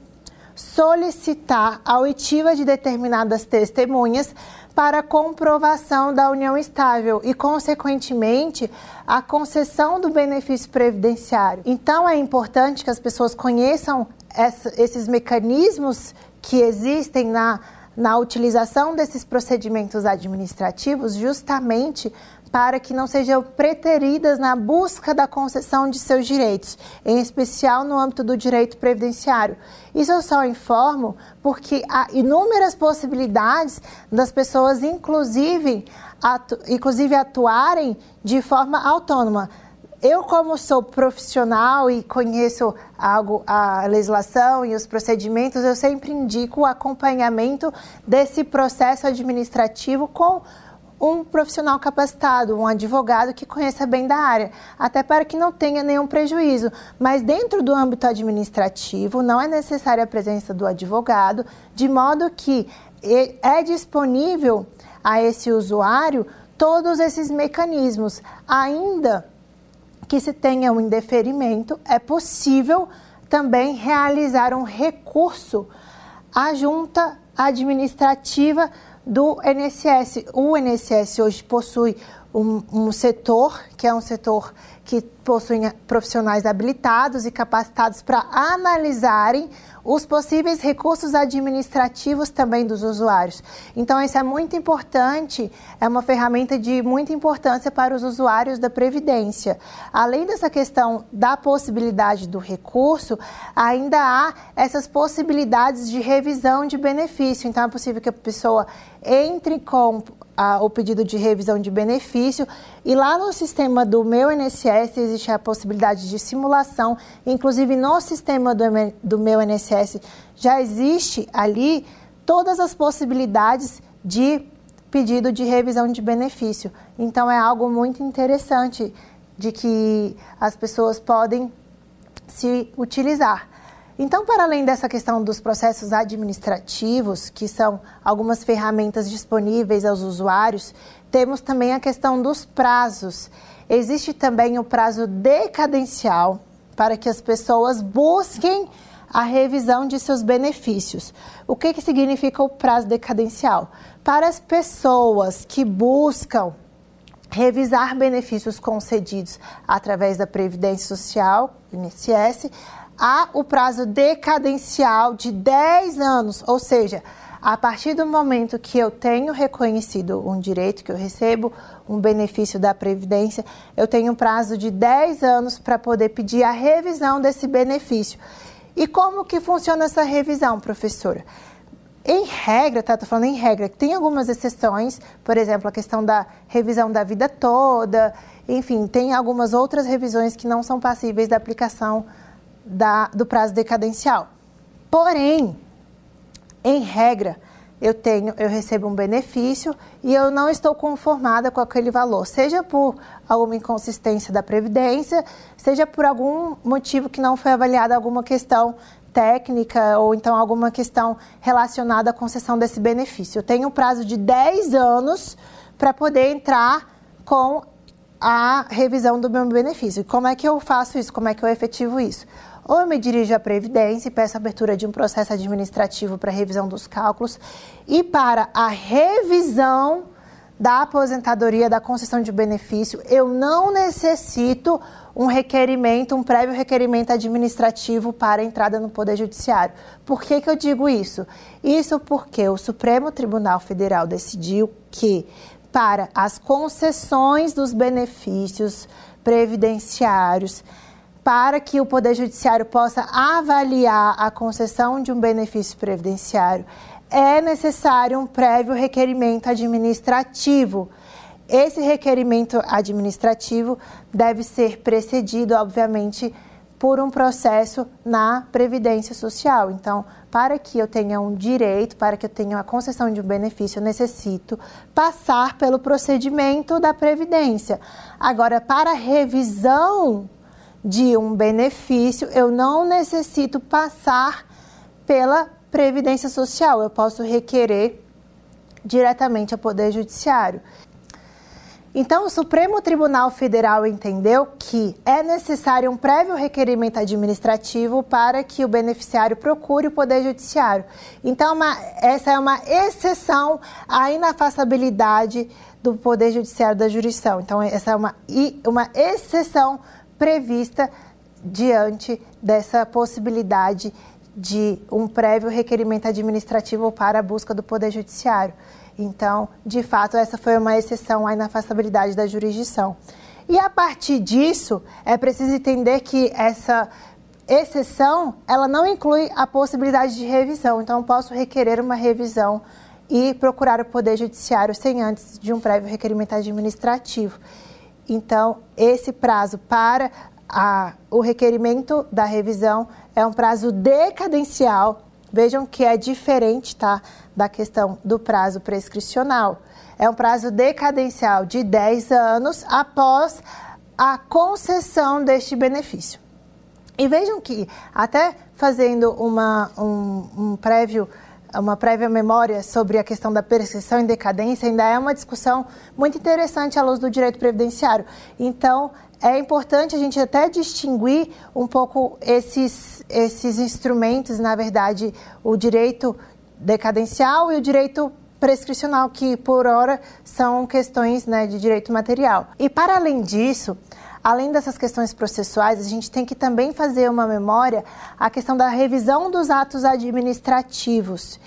[0.53, 4.35] solicitar a oitiva de determinadas testemunhas
[4.75, 8.69] para comprovação da união estável e, consequentemente,
[9.07, 11.63] a concessão do benefício previdenciário.
[11.65, 17.61] Então, é importante que as pessoas conheçam essa, esses mecanismos que existem na
[17.97, 22.13] na utilização desses procedimentos administrativos justamente
[22.51, 27.97] para que não sejam preteridas na busca da concessão de seus direitos, em especial no
[27.97, 29.57] âmbito do direito previdenciário.
[29.93, 33.81] Isso eu só informo porque há inúmeras possibilidades
[34.11, 35.85] das pessoas, inclusive,
[36.21, 39.49] atu inclusive atuarem de forma autônoma
[40.01, 46.61] eu, como sou profissional e conheço algo, a legislação e os procedimentos, eu sempre indico
[46.61, 47.73] o acompanhamento
[48.05, 50.41] desse processo administrativo com
[50.99, 55.83] um profissional capacitado, um advogado que conheça bem da área, até para que não tenha
[55.83, 56.71] nenhum prejuízo.
[56.99, 62.67] Mas dentro do âmbito administrativo, não é necessária a presença do advogado, de modo que
[63.01, 64.65] é disponível
[65.03, 66.25] a esse usuário
[66.57, 69.25] todos esses mecanismos, ainda
[70.07, 72.87] que se tenha um indeferimento, é possível
[73.29, 75.67] também realizar um recurso
[76.33, 78.71] à junta administrativa
[79.05, 80.25] do INSS.
[80.33, 81.97] O INSS hoje possui
[82.33, 89.49] um, um setor que é um setor que possui profissionais habilitados e capacitados para analisarem
[89.83, 93.43] os possíveis recursos administrativos também dos usuários.
[93.75, 98.69] Então, isso é muito importante, é uma ferramenta de muita importância para os usuários da
[98.69, 99.59] Previdência.
[99.91, 103.17] Além dessa questão da possibilidade do recurso,
[103.55, 107.49] ainda há essas possibilidades de revisão de benefício.
[107.49, 108.67] Então, é possível que a pessoa
[109.05, 110.01] entre com
[110.37, 112.47] a, o pedido de revisão de benefício.
[112.85, 116.95] E lá no sistema do meu INSS existe a possibilidade de simulação,
[117.25, 118.63] inclusive no sistema do,
[119.03, 119.99] do meu INSS
[120.35, 121.83] já existe ali
[122.25, 124.45] todas as possibilidades de
[124.91, 126.71] pedido de revisão de benefício.
[126.97, 128.93] Então é algo muito interessante
[129.37, 131.51] de que as pessoas podem
[132.27, 133.49] se utilizar.
[133.99, 140.73] Então, para além dessa questão dos processos administrativos, que são algumas ferramentas disponíveis aos usuários,
[141.09, 143.31] temos também a questão dos prazos.
[143.67, 146.39] Existe também o prazo decadencial
[146.75, 148.69] para que as pessoas busquem
[149.11, 151.11] a revisão de seus benefícios.
[151.47, 153.71] O que, que significa o prazo decadencial?
[154.03, 156.53] Para as pessoas que buscam
[157.29, 162.49] revisar benefícios concedidos através da Previdência Social, INSS,
[162.97, 167.03] há o prazo decadencial de 10 anos, ou seja,
[167.41, 171.53] a partir do momento que eu tenho reconhecido um direito, que eu recebo
[171.87, 176.51] um benefício da Previdência, eu tenho um prazo de 10 anos para poder pedir a
[176.51, 178.19] revisão desse benefício.
[178.75, 181.23] E como que funciona essa revisão, professora?
[182.03, 182.93] Em regra, tá?
[182.93, 187.27] Estou falando em regra, tem algumas exceções, por exemplo, a questão da revisão da vida
[187.27, 188.13] toda,
[188.47, 192.05] enfim, tem algumas outras revisões que não são passíveis da aplicação
[192.67, 194.27] da, do prazo decadencial.
[194.89, 195.57] Porém,
[196.63, 197.37] em regra,
[197.79, 202.63] eu tenho, eu recebo um benefício e eu não estou conformada com aquele valor, seja
[202.63, 202.95] por
[203.27, 205.23] alguma inconsistência da previdência,
[205.55, 208.75] seja por algum motivo que não foi avaliada alguma questão
[209.13, 213.39] técnica ou então alguma questão relacionada à concessão desse benefício.
[213.39, 215.37] Eu tenho um prazo de 10 anos
[215.77, 216.87] para poder entrar
[217.23, 217.61] com
[218.19, 220.03] a revisão do meu benefício.
[220.03, 221.13] Como é que eu faço isso?
[221.13, 222.25] Como é que eu efetivo isso?
[222.67, 226.67] Ou eu me dirijo à Previdência e peço abertura de um processo administrativo para revisão
[226.67, 227.39] dos cálculos
[227.87, 230.05] e para a revisão
[230.59, 234.81] da aposentadoria, da concessão de benefício, eu não necessito
[235.15, 239.73] um requerimento, um prévio requerimento administrativo para entrada no Poder Judiciário.
[240.05, 241.27] Por que, que eu digo isso?
[241.63, 245.27] Isso porque o Supremo Tribunal Federal decidiu que,
[245.71, 248.89] para as concessões dos benefícios
[249.23, 250.63] previdenciários,
[251.27, 256.65] para que o Poder Judiciário possa avaliar a concessão de um benefício previdenciário,
[257.09, 260.89] é necessário um prévio requerimento administrativo.
[261.49, 263.77] Esse requerimento administrativo
[264.13, 266.33] deve ser precedido, obviamente,
[266.79, 269.69] por um processo na Previdência Social.
[269.69, 273.25] Então, para que eu tenha um direito, para que eu tenha a concessão de um
[273.25, 274.57] benefício, eu necessito
[274.95, 277.81] passar pelo procedimento da Previdência.
[278.17, 280.29] Agora, para revisão
[280.83, 284.45] de um benefício, eu não necessito passar
[285.05, 288.01] pela Previdência Social, eu posso requerer
[288.83, 290.61] diretamente ao Poder Judiciário.
[291.99, 298.63] Então, o Supremo Tribunal Federal entendeu que é necessário um prévio requerimento administrativo para que
[298.63, 300.85] o beneficiário procure o Poder Judiciário.
[301.23, 305.49] Então, uma, essa é uma exceção à inafastabilidade
[305.81, 307.39] do Poder Judiciário da jurisdição.
[307.39, 308.15] Então, essa é uma,
[308.67, 309.79] uma exceção
[310.17, 310.89] prevista
[311.43, 313.93] diante dessa possibilidade
[314.35, 318.53] de um prévio requerimento administrativo para a busca do Poder Judiciário.
[318.97, 322.95] Então, de fato, essa foi uma exceção à inafastabilidade da jurisdição.
[323.49, 326.89] E a partir disso, é preciso entender que essa
[327.47, 330.81] exceção, ela não inclui a possibilidade de revisão.
[330.81, 332.61] Então, posso requerer uma revisão
[333.09, 337.39] e procurar o Poder Judiciário sem antes de um prévio requerimento administrativo.
[338.07, 340.11] Então, esse prazo para
[340.47, 345.01] a, o requerimento da revisão é um prazo decadencial.
[345.31, 347.01] Vejam que é diferente tá,
[347.35, 349.61] da questão do prazo prescricional.
[349.99, 353.43] É um prazo decadencial de 10 anos após
[353.97, 356.19] a concessão deste benefício.
[356.97, 361.07] E vejam que, até fazendo uma, um, um prévio
[361.55, 365.65] uma prévia memória sobre a questão da prescrição e decadência ainda é uma discussão
[365.97, 368.05] muito interessante à luz do direito previdenciário.
[368.39, 375.57] Então, é importante a gente até distinguir um pouco esses, esses instrumentos, na verdade, o
[375.57, 376.15] direito
[376.59, 382.47] decadencial e o direito prescricional, que por hora são questões né, de direito material.
[382.59, 383.75] E para além disso,
[384.27, 387.85] além dessas questões processuais, a gente tem que também fazer uma memória
[388.19, 391.39] a questão da revisão dos atos administrativos.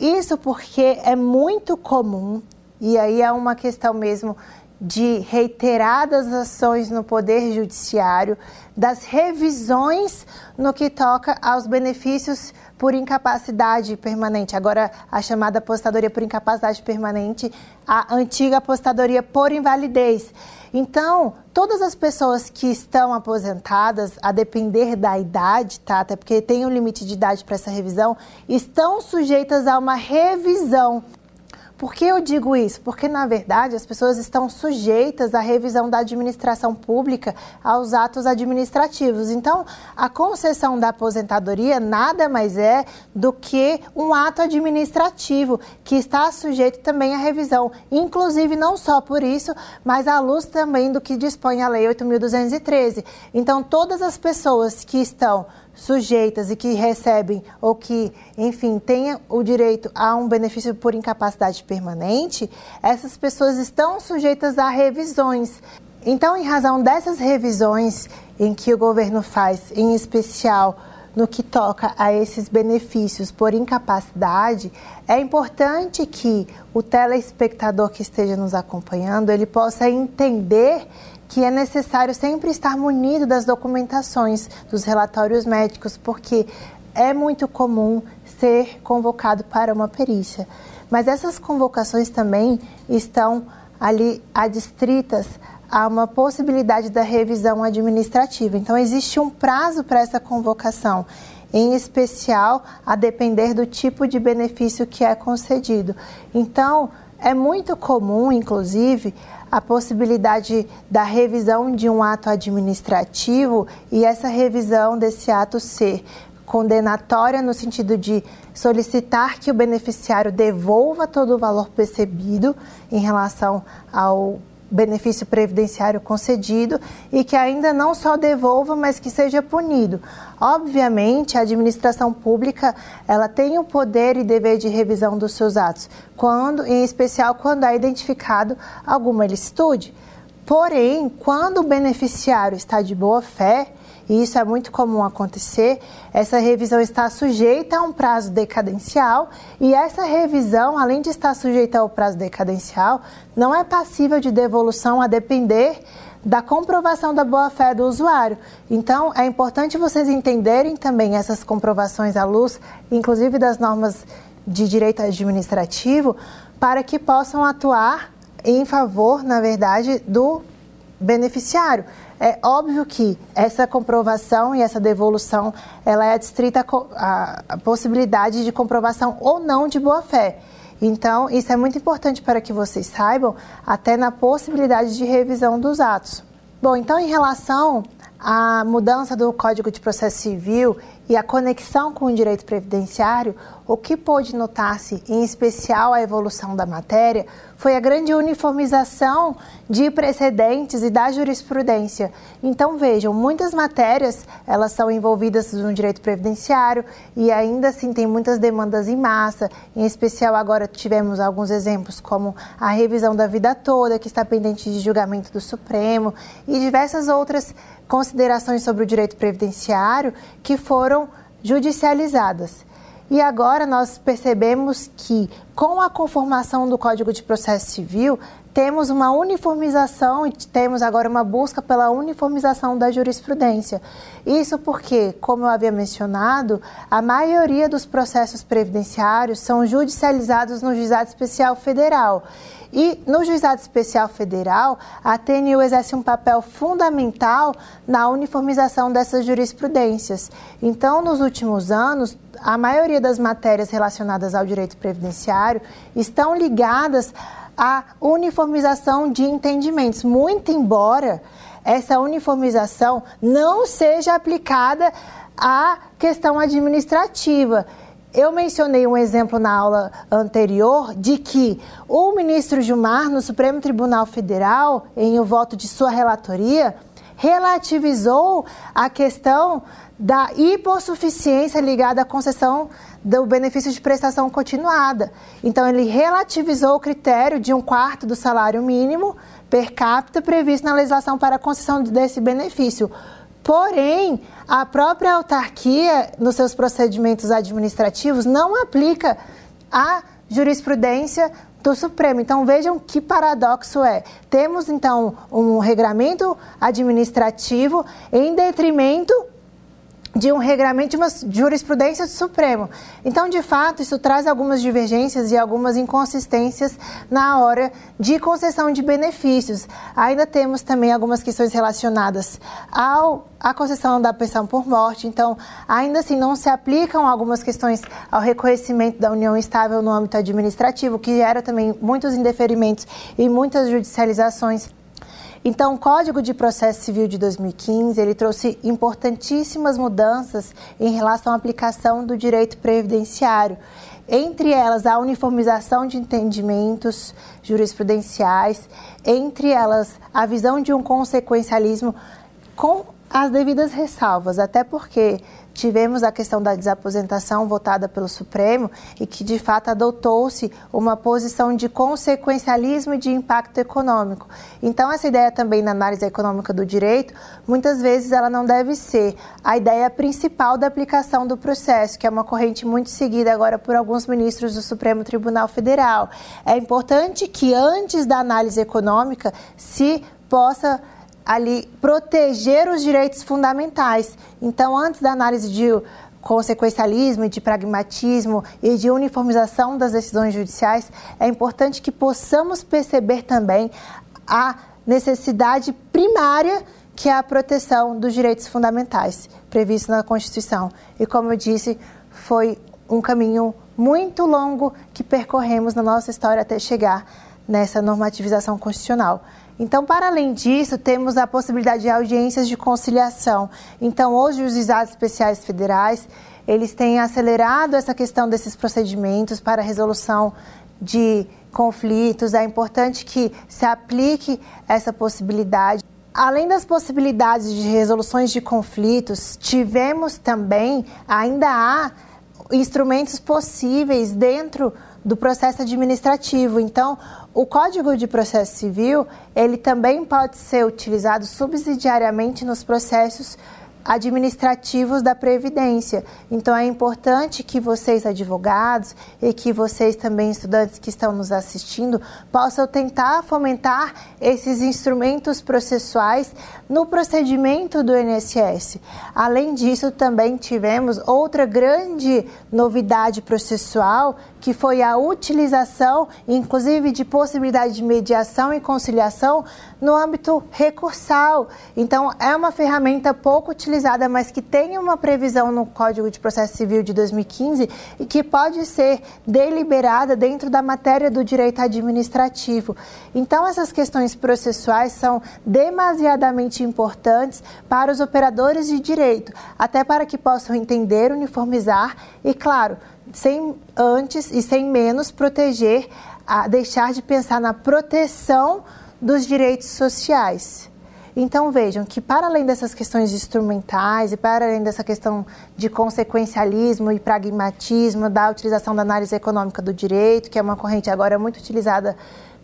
[0.00, 2.42] Isso porque é muito comum,
[2.80, 4.36] e aí é uma questão mesmo
[4.80, 8.36] de reiteradas ações no Poder Judiciário,
[8.76, 10.26] das revisões
[10.58, 17.52] no que toca aos benefícios por incapacidade permanente, agora a chamada apostadoria por incapacidade permanente,
[17.86, 20.32] a antiga apostadoria por invalidez.
[20.76, 26.00] Então, todas as pessoas que estão aposentadas, a depender da idade, tá?
[26.00, 28.16] Até porque tem um limite de idade para essa revisão,
[28.48, 31.04] estão sujeitas a uma revisão
[31.84, 32.80] por que eu digo isso?
[32.80, 39.28] Porque, na verdade, as pessoas estão sujeitas à revisão da administração pública, aos atos administrativos.
[39.28, 46.32] Então, a concessão da aposentadoria nada mais é do que um ato administrativo que está
[46.32, 47.70] sujeito também à revisão.
[47.92, 49.54] Inclusive, não só por isso,
[49.84, 53.04] mas à luz também do que dispõe a Lei 8.213.
[53.34, 55.44] Então, todas as pessoas que estão
[55.74, 61.62] sujeitas e que recebem ou que, enfim, tenham o direito a um benefício por incapacidade
[61.64, 62.48] permanente,
[62.82, 65.62] essas pessoas estão sujeitas a revisões.
[66.06, 68.08] Então, em razão dessas revisões
[68.38, 70.76] em que o governo faz, em especial
[71.14, 74.72] no que toca a esses benefícios por incapacidade,
[75.06, 80.86] é importante que o telespectador que esteja nos acompanhando, ele possa entender
[81.34, 86.46] que é necessário sempre estar munido das documentações, dos relatórios médicos, porque
[86.94, 88.00] é muito comum
[88.38, 90.46] ser convocado para uma perícia.
[90.88, 93.46] Mas essas convocações também estão
[93.80, 95.26] ali adstritas
[95.68, 98.56] a uma possibilidade da revisão administrativa.
[98.56, 101.04] Então, existe um prazo para essa convocação,
[101.52, 105.96] em especial a depender do tipo de benefício que é concedido.
[106.32, 109.14] Então, é muito comum, inclusive,
[109.50, 116.04] a possibilidade da revisão de um ato administrativo e essa revisão desse ato ser
[116.44, 122.54] condenatória no sentido de solicitar que o beneficiário devolva todo o valor percebido
[122.90, 123.62] em relação
[123.92, 124.38] ao
[124.70, 126.80] benefício previdenciário concedido
[127.12, 130.00] e que ainda não só devolva, mas que seja punido.
[130.40, 132.74] Obviamente, a administração pública,
[133.06, 137.64] ela tem o poder e dever de revisão dos seus atos, quando, em especial quando
[137.64, 138.56] é identificado
[138.86, 139.94] alguma ilicitude.
[140.44, 143.68] Porém, quando o beneficiário está de boa fé,
[144.08, 145.80] e isso é muito comum acontecer,
[146.12, 149.30] essa revisão está sujeita a um prazo decadencial
[149.60, 153.00] e essa revisão, além de estar sujeita ao prazo decadencial,
[153.34, 155.80] não é passível de devolução a depender
[156.24, 158.38] da comprovação da boa-fé do usuário.
[158.70, 162.58] Então, é importante vocês entenderem também essas comprovações à luz,
[162.90, 164.06] inclusive das normas
[164.46, 166.16] de direito administrativo,
[166.58, 168.10] para que possam atuar
[168.44, 170.42] em favor, na verdade, do
[170.98, 171.84] beneficiário.
[172.18, 175.52] É óbvio que essa comprovação e essa devolução,
[175.84, 180.38] ela é adstrita à possibilidade de comprovação ou não de boa-fé.
[180.80, 183.34] Então, isso é muito importante para que vocês saibam,
[183.66, 186.22] até na possibilidade de revisão dos atos.
[186.60, 187.82] Bom, então, em relação
[188.18, 190.76] à mudança do Código de Processo Civil
[191.08, 193.34] e a conexão com o direito previdenciário,
[193.66, 199.36] o que pôde notar-se, em especial a evolução da matéria, foi a grande uniformização
[199.70, 202.12] de precedentes e da jurisprudência.
[202.42, 206.84] Então vejam, muitas matérias elas são envolvidas no direito previdenciário
[207.16, 209.50] e ainda assim tem muitas demandas em massa.
[209.74, 214.70] Em especial agora tivemos alguns exemplos como a revisão da vida toda que está pendente
[214.70, 216.12] de julgamento do Supremo
[216.46, 217.54] e diversas outras
[217.88, 220.12] considerações sobre o direito previdenciário
[220.42, 221.08] que foram
[221.42, 222.73] judicializadas.
[223.10, 228.18] E agora nós percebemos que, com a conformação do Código de Processo Civil,
[228.54, 233.82] temos uma uniformização e temos agora uma busca pela uniformização da jurisprudência.
[234.24, 241.08] Isso porque, como eu havia mencionado, a maioria dos processos previdenciários são judicializados no Juizado
[241.08, 242.22] Especial Federal.
[242.74, 247.54] E no Juizado Especial Federal, a TNU exerce um papel fundamental
[247.86, 250.28] na uniformização dessas jurisprudências.
[250.60, 255.62] Então, nos últimos anos, a maioria das matérias relacionadas ao direito previdenciário
[255.94, 257.14] estão ligadas
[257.56, 261.22] à uniformização de entendimentos, muito embora
[261.64, 264.92] essa uniformização não seja aplicada
[265.36, 267.66] à questão administrativa.
[268.14, 274.06] Eu mencionei um exemplo na aula anterior de que o ministro Gilmar, no Supremo Tribunal
[274.06, 276.76] Federal, em o voto de sua relatoria,
[277.16, 279.64] relativizou a questão
[279.98, 282.70] da hipossuficiência ligada à concessão
[283.02, 285.12] do benefício de prestação continuada.
[285.42, 289.16] Então, ele relativizou o critério de um quarto do salário mínimo
[289.50, 292.88] per capita previsto na legislação para a concessão desse benefício.
[293.42, 299.16] Porém, a própria autarquia, nos seus procedimentos administrativos, não aplica
[299.70, 301.30] a jurisprudência
[301.62, 302.20] do Supremo.
[302.20, 304.04] Então vejam que paradoxo é.
[304.28, 309.14] Temos então um regramento administrativo em detrimento
[310.14, 312.70] de um regramento de uma jurisprudência do Supremo.
[313.04, 316.78] Então, de fato, isso traz algumas divergências e algumas inconsistências
[317.10, 319.66] na hora de concessão de benefícios.
[319.96, 322.40] Ainda temos também algumas questões relacionadas
[322.70, 325.06] ao à concessão da pensão por morte.
[325.06, 325.36] Então,
[325.68, 330.98] ainda assim, não se aplicam algumas questões ao reconhecimento da união estável no âmbito administrativo,
[330.98, 332.86] que gera também muitos indeferimentos
[333.18, 334.70] e muitas judicializações.
[335.46, 341.36] Então, o Código de Processo Civil de 2015, ele trouxe importantíssimas mudanças em relação à
[341.36, 343.58] aplicação do direito previdenciário.
[344.08, 348.66] Entre elas, a uniformização de entendimentos jurisprudenciais,
[349.04, 351.94] entre elas, a visão de um consequencialismo
[352.56, 355.20] com as devidas ressalvas, até porque
[355.52, 361.54] tivemos a questão da desaposentação votada pelo Supremo e que de fato adotou-se uma posição
[361.54, 364.26] de consequencialismo e de impacto econômico.
[364.60, 367.14] Então essa ideia também na análise econômica do direito,
[367.46, 372.10] muitas vezes ela não deve ser a ideia principal da aplicação do processo, que é
[372.10, 376.10] uma corrente muito seguida agora por alguns ministros do Supremo Tribunal Federal.
[376.44, 380.82] É importante que antes da análise econômica se possa
[381.24, 384.16] ali proteger os direitos fundamentais.
[384.40, 385.68] Então, antes da análise de
[386.20, 393.70] consequencialismo, de pragmatismo e de uniformização das decisões judiciais, é importante que possamos perceber também
[394.26, 394.56] a
[394.86, 396.62] necessidade primária
[396.96, 400.70] que é a proteção dos direitos fundamentais previsto na Constituição.
[400.98, 401.78] E como eu disse,
[402.10, 402.58] foi
[402.88, 407.04] um caminho muito longo que percorremos na nossa história até chegar
[407.46, 409.24] nessa normativização constitucional.
[409.58, 413.48] Então, para além disso, temos a possibilidade de audiências de conciliação.
[413.80, 416.08] Então, hoje os juizados especiais federais,
[416.46, 420.32] eles têm acelerado essa questão desses procedimentos para resolução
[420.82, 422.34] de conflitos.
[422.34, 425.84] É importante que se aplique essa possibilidade.
[426.12, 431.92] Além das possibilidades de resoluções de conflitos, tivemos também, ainda há
[432.52, 434.72] instrumentos possíveis dentro
[435.04, 436.58] do processo administrativo.
[436.58, 436.98] Então,
[437.34, 443.36] o Código de Processo Civil, ele também pode ser utilizado subsidiariamente nos processos
[443.84, 446.04] administrativos da Previdência.
[446.30, 452.00] Então é importante que vocês, advogados, e que vocês também, estudantes que estão nos assistindo,
[452.32, 456.32] possam tentar fomentar esses instrumentos processuais
[456.68, 458.78] no procedimento do INSS.
[459.14, 467.74] Além disso, também tivemos outra grande novidade processual, que foi a utilização, inclusive, de possibilidade
[467.74, 469.44] de mediação e conciliação
[469.80, 471.48] no âmbito recursal.
[471.76, 476.56] Então, é uma ferramenta pouco utilizada mas que tem uma previsão no Código de Processo
[476.56, 482.76] Civil de 2015 e que pode ser deliberada dentro da matéria do direito administrativo.
[483.14, 490.16] Então, essas questões processuais são demasiadamente importantes para os operadores de direito, até para que
[490.16, 492.76] possam entender, uniformizar e, claro,
[493.12, 495.88] sem antes e sem menos proteger,
[496.26, 498.62] a deixar de pensar na proteção
[499.00, 500.70] dos direitos sociais.
[501.16, 505.24] Então vejam que para além dessas questões instrumentais e para além dessa questão
[505.56, 510.90] de consequencialismo e pragmatismo da utilização da análise econômica do direito, que é uma corrente
[510.90, 511.96] agora muito utilizada